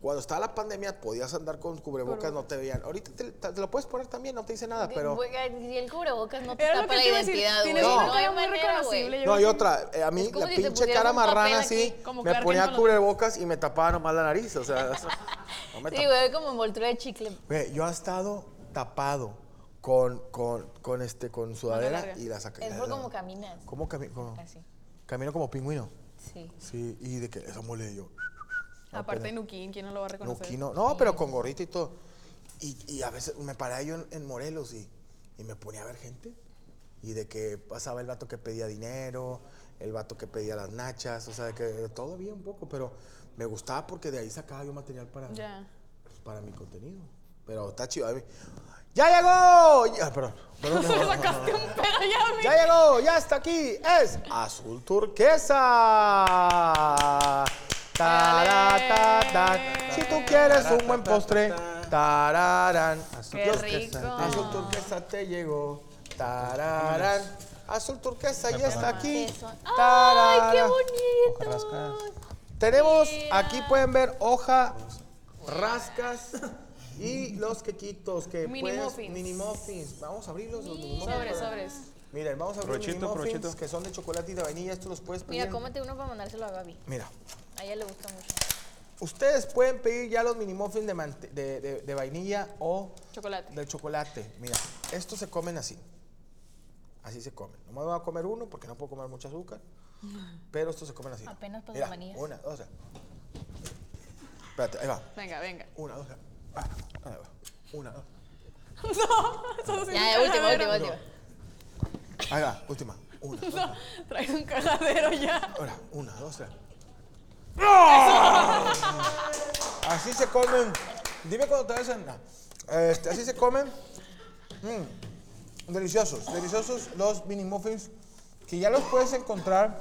[0.00, 2.82] Cuando estaba la pandemia podías andar con cubrebocas, no te veían.
[2.82, 5.18] Ahorita te, te- te lo puedes poner también, no te dice nada, pero...
[5.20, 7.74] Si el cubrebocas no te Era tapa la identidad, güey.
[7.82, 9.26] No cara hay manera, güey.
[9.26, 12.78] No, y otra, eh, a mí la si pinche cara marrana así, me ponía los-
[12.78, 14.90] cubrebocas y me tapaba nomás la nariz, o sea,
[15.74, 17.36] no me Sí, güey, como envoltura de chicle.
[17.48, 19.34] Güey, yo he estado tapado
[19.82, 22.66] con, con, con, este, con sudadera y la saqué.
[22.66, 23.58] Es por como caminas.
[23.66, 24.34] ¿Cómo camino?
[24.38, 24.60] Así.
[25.04, 25.90] Camino como pingüino.
[26.32, 26.50] Sí.
[26.58, 28.08] Sí, y de que eso mole yo.
[28.92, 30.46] Aparte de Nuquín, ¿quién no lo va a reconocer?
[30.46, 31.92] No, quino- no, pero con gorrita y todo.
[32.60, 34.86] Y, y a veces me paraba yo en, en Morelos y,
[35.38, 36.34] y me ponía a ver gente.
[37.02, 39.40] Y de que pasaba el vato que pedía dinero,
[39.78, 42.92] el vato que pedía las nachas, o sea, de que todo había un poco, pero
[43.36, 45.40] me gustaba porque de ahí sacaba yo material para, pues,
[46.22, 47.00] para mi contenido.
[47.46, 48.06] Pero está chido.
[48.94, 49.86] ¡Ya llegó!
[49.96, 50.34] Ya, perdón.
[50.60, 53.76] perdón, Le sacaste un pedo ya, mi- ya llegó, ya está aquí.
[54.00, 55.56] Es azul turquesa.
[59.94, 61.52] Si tú quieres un buen postre,
[61.90, 62.98] tararán.
[63.18, 64.00] Azul Qué turquesa.
[64.00, 64.12] rico.
[64.14, 65.82] Azul turquesa te llegó.
[66.16, 67.22] Tararán.
[67.68, 69.26] Azul turquesa ya está aquí.
[69.26, 70.52] ¡Ay, Tararán.
[70.52, 71.98] qué bonito!
[72.58, 74.74] Tenemos, aquí pueden ver hoja,
[75.46, 76.32] rascas
[76.98, 79.10] y los quequitos que Mini puedes- muffins.
[79.14, 80.00] mini muffins.
[80.00, 81.12] Vamos a abrirlos los mini muffins.
[81.14, 81.72] Sobres, sobres.
[82.12, 83.56] Miren, vamos a abrir los mini muffins provechito.
[83.56, 84.72] que son de chocolate y de vainilla.
[84.72, 85.40] Estos los puedes pedir.
[85.40, 86.76] Mira, cómete uno para mandárselo a Gaby.
[86.86, 87.06] Mira,
[87.60, 88.26] A ella le gusta mucho.
[89.00, 93.54] ustedes pueden pedir ya los mini muffins de, mante- de- de- de vainilla o Chocolate.
[93.54, 94.32] de chocolate.
[94.40, 94.56] Mira,
[94.92, 95.78] estos se comen así.
[97.02, 97.58] Así se comen.
[97.66, 99.60] No me voy a comer uno porque no puedo comer mucho azúcar.
[100.50, 101.24] Pero estos se comen así.
[101.26, 102.18] Apenas para Mira, manillas.
[102.18, 102.68] Una, dos, tres.
[104.50, 105.02] Espérate, ahí va.
[105.16, 105.66] Venga, venga.
[105.76, 106.18] Una, dos, tres.
[106.54, 106.66] Ah,
[107.04, 107.30] ahí va.
[107.78, 108.04] Una, dos.
[109.62, 110.72] Eso sí Ya, un cagadero.
[110.72, 110.98] última, última.
[112.36, 112.96] Ahí va, última.
[113.20, 113.78] Una, dos.
[114.08, 115.36] Traes un cagadero ya.
[115.58, 116.48] Ahora, una, dos, tres.
[119.88, 120.72] Así se comen.
[121.24, 122.04] Dime cuando te ves en.
[122.90, 123.66] Este, así se comen.
[124.62, 127.90] Mm, Deliciosos, deliciosos los mini muffins
[128.48, 129.80] que ya los puedes encontrar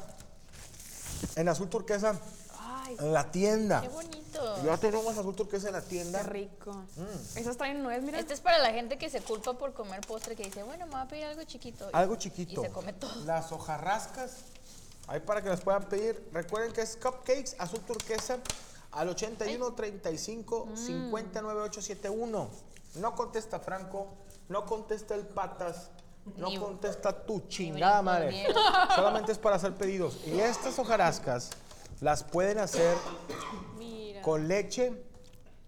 [1.36, 2.16] en azul turquesa
[2.60, 3.82] Ay, en la tienda.
[3.82, 4.64] Qué bonito.
[4.64, 6.22] Ya tenemos azul turquesa en la tienda.
[6.22, 6.74] qué rico.
[6.74, 7.38] Mm.
[7.38, 8.20] Esas traen nuez, mira.
[8.20, 10.92] Este es para la gente que se culpa por comer postre, que dice, bueno, me
[10.92, 11.90] voy a pedir algo chiquito.
[11.92, 12.62] Algo chiquito.
[12.62, 13.26] Y se come todo.
[13.26, 14.32] Las hojarrascas.
[15.10, 16.30] Ahí para que las puedan pedir.
[16.32, 18.38] Recuerden que es cupcakes azul turquesa
[18.92, 20.78] al 81 35 Mm.
[20.78, 22.50] 59 871.
[22.96, 24.08] No contesta Franco,
[24.50, 25.90] no contesta el Patas,
[26.38, 28.46] no Ni- contesta tu chingada madre.
[28.96, 30.20] Solamente es para hacer pedidos.
[30.28, 31.50] Y estas hojarascas
[32.02, 32.96] las pueden hacer
[33.80, 34.22] Mira.
[34.22, 34.94] con leche,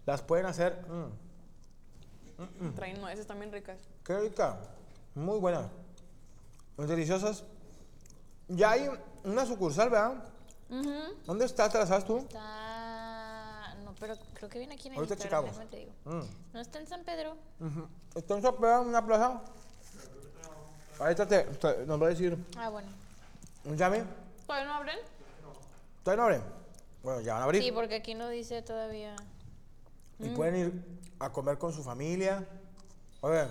[0.06, 0.86] las pueden hacer.
[0.88, 3.80] mm, Traen nueces también ricas.
[4.04, 4.58] Qué rica.
[5.16, 5.70] Muy buena.
[6.78, 7.44] Muy deliciosas.
[8.54, 8.90] Ya hay
[9.24, 10.24] una sucursal, ¿verdad?
[11.26, 11.70] ¿Dónde está?
[11.70, 12.18] ¿Te la sabes tú?
[12.18, 13.76] Está...
[13.84, 15.92] No, pero creo que viene aquí en el Ahorita Instagram, te digo.
[16.06, 16.22] Mm.
[16.54, 17.36] ¿No está en San Pedro?
[17.60, 17.88] Ujú.
[18.16, 19.42] ¿Está en Zapea, en una plaza?
[21.00, 22.38] Ahorita te, te- nos va a decir.
[22.58, 22.88] Ah, bueno.
[23.76, 24.04] ¿Llame?
[24.46, 24.98] ¿Todavía no abren?
[26.04, 26.44] ¿Todavía no abren?
[27.04, 27.64] Bueno, ya van a abrir.
[27.64, 29.16] Sí, porque aquí no dice todavía.
[30.20, 32.46] Y pueden ir a comer con su familia.
[33.22, 33.48] Oye,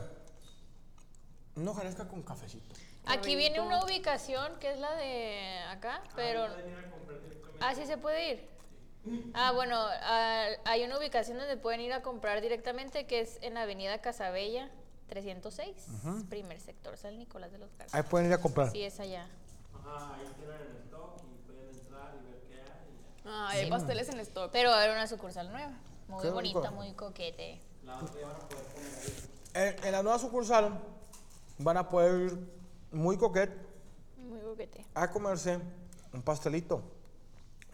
[1.56, 2.74] una hojarasca con cafecito.
[3.06, 6.46] Aquí viene una ubicación que es la de acá, pero...
[7.60, 8.50] Ah, sí se puede ir.
[9.34, 13.56] Ah, bueno, ah, hay una ubicación donde pueden ir a comprar directamente que es en
[13.56, 14.70] Avenida Casabella
[15.08, 15.86] 306,
[16.28, 17.96] primer sector, San Nicolás de los Garza.
[17.96, 18.70] Ahí pueden ir a comprar.
[18.70, 19.28] Sí, es allá.
[23.24, 24.50] Ah, hay pasteles en stock.
[24.50, 25.72] Pero va a haber una sucursal nueva,
[26.08, 26.72] muy Qué bonita, rico.
[26.72, 27.60] muy coquete.
[29.54, 30.78] En, en la nueva sucursal
[31.58, 32.59] van a poder ir
[32.92, 33.50] muy coquet
[34.18, 34.84] Muy coquete.
[34.94, 35.58] a comerse
[36.12, 36.82] un pastelito.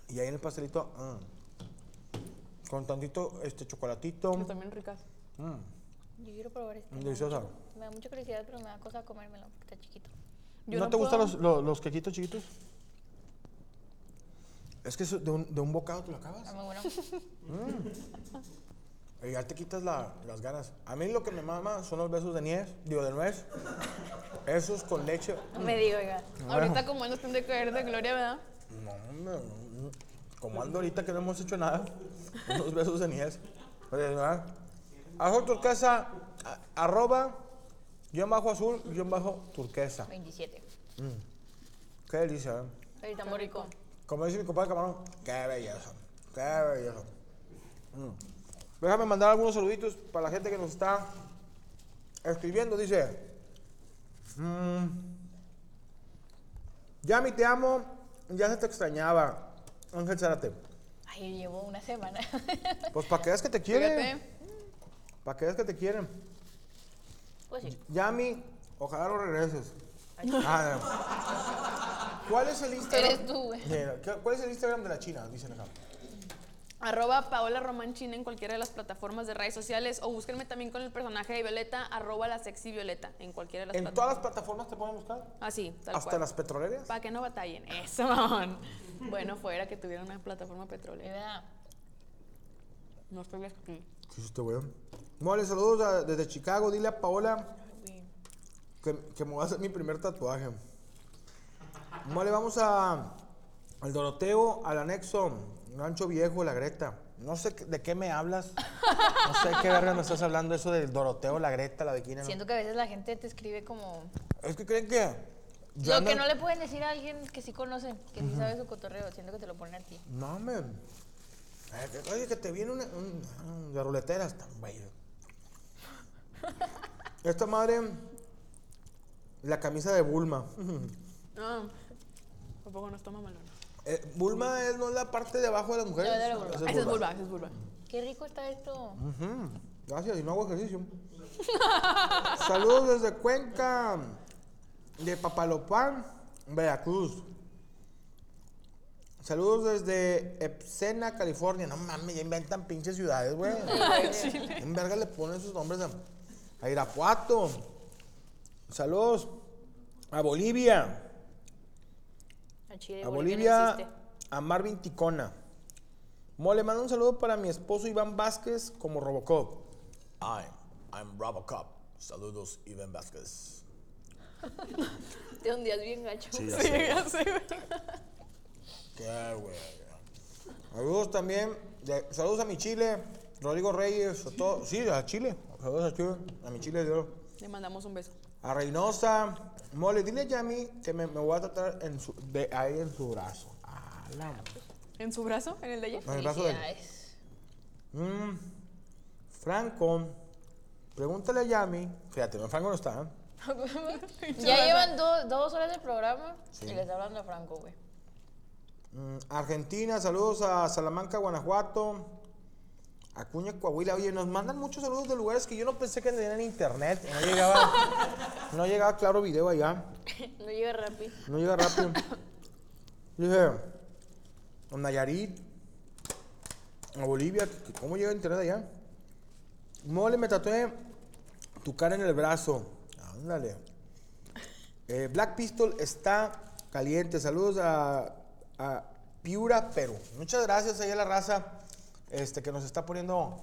[0.08, 4.32] Y ahí en el pastelito, mm, con tantito este chocolatito.
[4.32, 5.00] Que también ricas.
[5.38, 6.94] mm, Yo quiero probar este.
[6.96, 7.42] deliciosa.
[7.74, 10.08] Me da mucha curiosidad, pero me da cosa comérmelo porque está chiquito.
[10.66, 12.42] Yo ¿No, no te gustan los, los, los quequitos chiquitos?
[14.84, 16.42] Es que eso de un, de un bocado te lo acabas.
[16.42, 16.80] Está muy bueno.
[19.22, 20.72] Y ya te quitas la- las ganas.
[20.84, 23.44] A mí lo que me mama son los besos de nuez, digo de nuez.
[24.46, 25.34] Esos con leche.
[25.54, 26.22] No me digo, oiga.
[26.48, 28.38] Ahorita como nos tendré que caer de gloria, ¿verdad?
[28.84, 29.90] No, hombre, no,
[30.40, 31.84] como ando ahorita que no hemos hecho nada.
[32.48, 33.38] Unos besos de nuez.
[33.90, 34.44] Oye, ¿verdad?
[35.46, 36.08] Turquesa,
[36.44, 37.34] a- arroba,
[38.12, 40.04] guion bajo azul, guion bajo turquesa.
[40.04, 40.62] 27.
[42.10, 43.02] Qué delicia, ¿eh?
[43.02, 43.66] Ahorita muy rico.
[44.06, 45.92] Como dice mi compadre Camarón, qué belleza,
[46.34, 47.02] qué belleza.
[47.94, 48.35] Mm.
[48.80, 51.06] Déjame mandar algunos saluditos para la gente que nos está
[52.22, 52.76] escribiendo.
[52.76, 53.18] Dice,
[54.36, 54.86] mm,
[57.02, 57.82] Yami, te amo,
[58.28, 59.52] ya se te extrañaba.
[59.92, 60.52] Ángel Zárate.
[61.06, 62.20] Ay, llevo una semana.
[62.92, 64.22] Pues para que veas que te quieren.
[65.24, 66.08] Para que veas que te quieren.
[67.48, 67.78] pues sí.
[67.88, 68.42] Yami,
[68.78, 69.72] ojalá lo regreses.
[70.44, 70.78] Ah,
[72.24, 72.30] no.
[72.30, 73.10] ¿Cuál es el Instagram?
[73.10, 73.60] Eres tú, güey.
[73.66, 75.26] Mira, ¿qué- ¿Cuál es el Instagram de la China?
[75.28, 75.64] Dicen acá.
[76.78, 80.70] Arroba Paola Román China en cualquiera de las plataformas de redes sociales o búsquenme también
[80.70, 83.94] con el personaje de Violeta, arroba la sexy Violeta en cualquiera de las ¿En plataformas.
[83.94, 85.36] todas las plataformas te pueden buscar?
[85.40, 86.20] Así, tal ¿Hasta cual.
[86.20, 86.84] las petroleras?
[86.84, 87.66] Para que no batallen.
[87.68, 88.58] Eso, mamón.
[89.10, 91.44] Bueno, fuera que tuviera una plataforma petrolera.
[93.10, 93.84] No estoy aquí.
[94.14, 94.72] ¿Qué este weón?
[95.20, 96.70] Mole, saludos a- desde Chicago.
[96.70, 97.56] Dile a Paola
[98.82, 100.48] que, que me voy a hacer mi primer tatuaje.
[102.06, 103.12] Mole, vamos a,
[103.80, 105.30] al Doroteo, al anexo,
[105.76, 106.98] Rancho Viejo, La Greta.
[107.18, 108.52] No sé de qué me hablas.
[108.54, 112.20] No sé de qué verga me estás hablando, eso del Doroteo, La Greta, la Bequina.
[112.20, 112.26] ¿no?
[112.26, 114.04] Siento que a veces la gente te escribe como...
[114.42, 115.14] Es que creen que...
[115.76, 118.56] Lo ando- que no le pueden decir a alguien que sí conoce, que sí sabe
[118.56, 119.10] su cotorreo.
[119.12, 120.00] Siento que te lo ponen a ti.
[120.08, 120.54] No, me.
[120.54, 120.62] Eh,
[122.02, 122.84] que- Oye, que te viene una.
[122.86, 124.74] Un, un- de ruleteras, tan güey.
[127.24, 127.90] Esta madre.
[129.42, 130.46] La camisa de Bulma.
[131.36, 131.68] No,
[132.64, 133.38] tampoco no está mamalona.
[133.88, 136.12] Eh, Bulma es no es la parte de abajo de las mujeres.
[136.34, 136.46] No.
[136.46, 137.50] Esa Esa es vulva, esa es vulva.
[137.88, 138.94] Qué rico está esto.
[138.94, 139.50] Ujú.
[139.86, 140.80] Gracias, y no hago ejercicio.
[142.48, 143.98] Saludos desde Cuenca,
[144.98, 146.04] de Papalopán,
[146.48, 147.22] Veracruz.
[149.22, 151.68] Saludos desde Epsena, California.
[151.68, 153.52] No mames, ya inventan pinches ciudades, güey.
[154.58, 155.90] En verga le ponen sus nombres a,
[156.60, 157.50] a Irapuato.
[158.70, 159.28] Saludos
[160.10, 161.05] a Bolivia.
[162.76, 163.86] A Chile, A Bolivia no
[164.30, 165.32] a Marvin Ticona.
[166.36, 169.54] Mole, manda un saludo para mi esposo Iván Vázquez como Robocop.
[170.20, 170.44] I'm,
[170.92, 171.66] I'm Robocop.
[171.98, 173.62] Saludos, Iván Vázquez.
[175.42, 176.28] Te hundías bien gacho.
[176.32, 176.86] Sí, ya Sí, sé.
[176.88, 177.42] ya sé, güey.
[178.96, 179.56] Qué güey.
[180.74, 181.56] Saludos también.
[181.82, 183.02] de- saludos a mi Chile,
[183.40, 184.30] Rodrigo Reyes, a
[184.64, 185.34] sí, a Chile.
[185.60, 187.08] Saludos a Chile, a mi Chile de oro.
[187.40, 188.10] Le mandamos un beso.
[188.46, 189.34] A Reynosa,
[189.72, 192.94] mole, dile a Yami que me, me voy a tratar en su, de ahí en
[192.94, 193.48] su brazo.
[193.64, 194.32] Ah, la
[194.98, 195.58] ¿En su brazo?
[195.62, 196.00] ¿En el de ella?
[196.06, 197.16] en el brazo de Felicidades.
[197.92, 198.38] Mm,
[199.40, 200.06] Franco,
[200.94, 201.90] pregúntale a Yami.
[202.12, 203.02] Fíjate, no, Franco no está.
[203.02, 203.06] ¿eh?
[204.38, 206.66] Ya llevan do- dos horas de programa Sí.
[206.66, 207.74] y le está hablando a Franco, güey.
[208.92, 212.06] Mm, Argentina, saludos a Salamanca, Guanajuato.
[213.14, 213.94] Acuña, Coahuila.
[213.94, 217.00] Oye, nos mandan muchos saludos de lugares que yo no pensé que tenían internet.
[217.14, 217.54] No llegaba,
[218.52, 219.84] no llegaba claro video allá.
[220.38, 221.10] No llega rápido.
[221.28, 221.92] No llega rápido.
[223.16, 223.50] Dije,
[224.70, 225.38] a Nayarit,
[226.96, 227.48] a Bolivia,
[227.80, 228.64] ¿cómo llega internet allá?
[229.84, 230.72] Mole, me tatué
[231.64, 232.64] tu cara en el brazo.
[233.14, 233.56] Ándale.
[234.88, 236.32] Eh, Black Pistol está
[236.70, 237.18] caliente.
[237.18, 238.14] Saludos a,
[238.58, 238.84] a
[239.22, 239.96] Piura, Perú.
[240.16, 241.44] Muchas gracias ahí a la raza
[242.10, 243.40] este, que nos está poniendo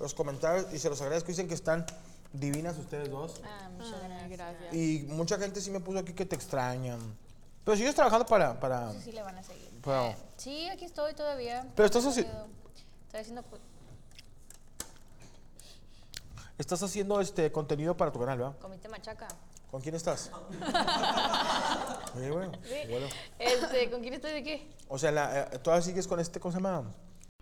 [0.00, 1.28] los comentarios y se los agradezco.
[1.28, 1.86] Dicen que están
[2.32, 3.40] divinas ustedes dos.
[3.44, 4.30] Ah, muchas Ay, gracias.
[4.38, 4.74] gracias.
[4.74, 6.98] Y mucha gente sí me puso aquí que te extrañan.
[7.64, 8.58] Pero sigues trabajando para...
[8.58, 9.70] para Sí, sí le van a seguir.
[9.84, 11.66] Pero- sí, aquí estoy todavía.
[11.76, 12.26] Pero estás así-.
[13.06, 13.44] Estoy haciendo...
[16.58, 18.56] Estás haciendo este contenido para tu canal, ¿verdad?
[18.60, 19.28] Comiste machaca.
[19.70, 20.30] ¿Con quién estás?
[22.14, 22.52] Sí, bueno,
[22.90, 23.06] bueno.
[23.38, 24.68] Este, ¿con quién estoy de qué?
[24.88, 26.92] O sea, la, eh, todavía sigues con este, ¿cómo se llama?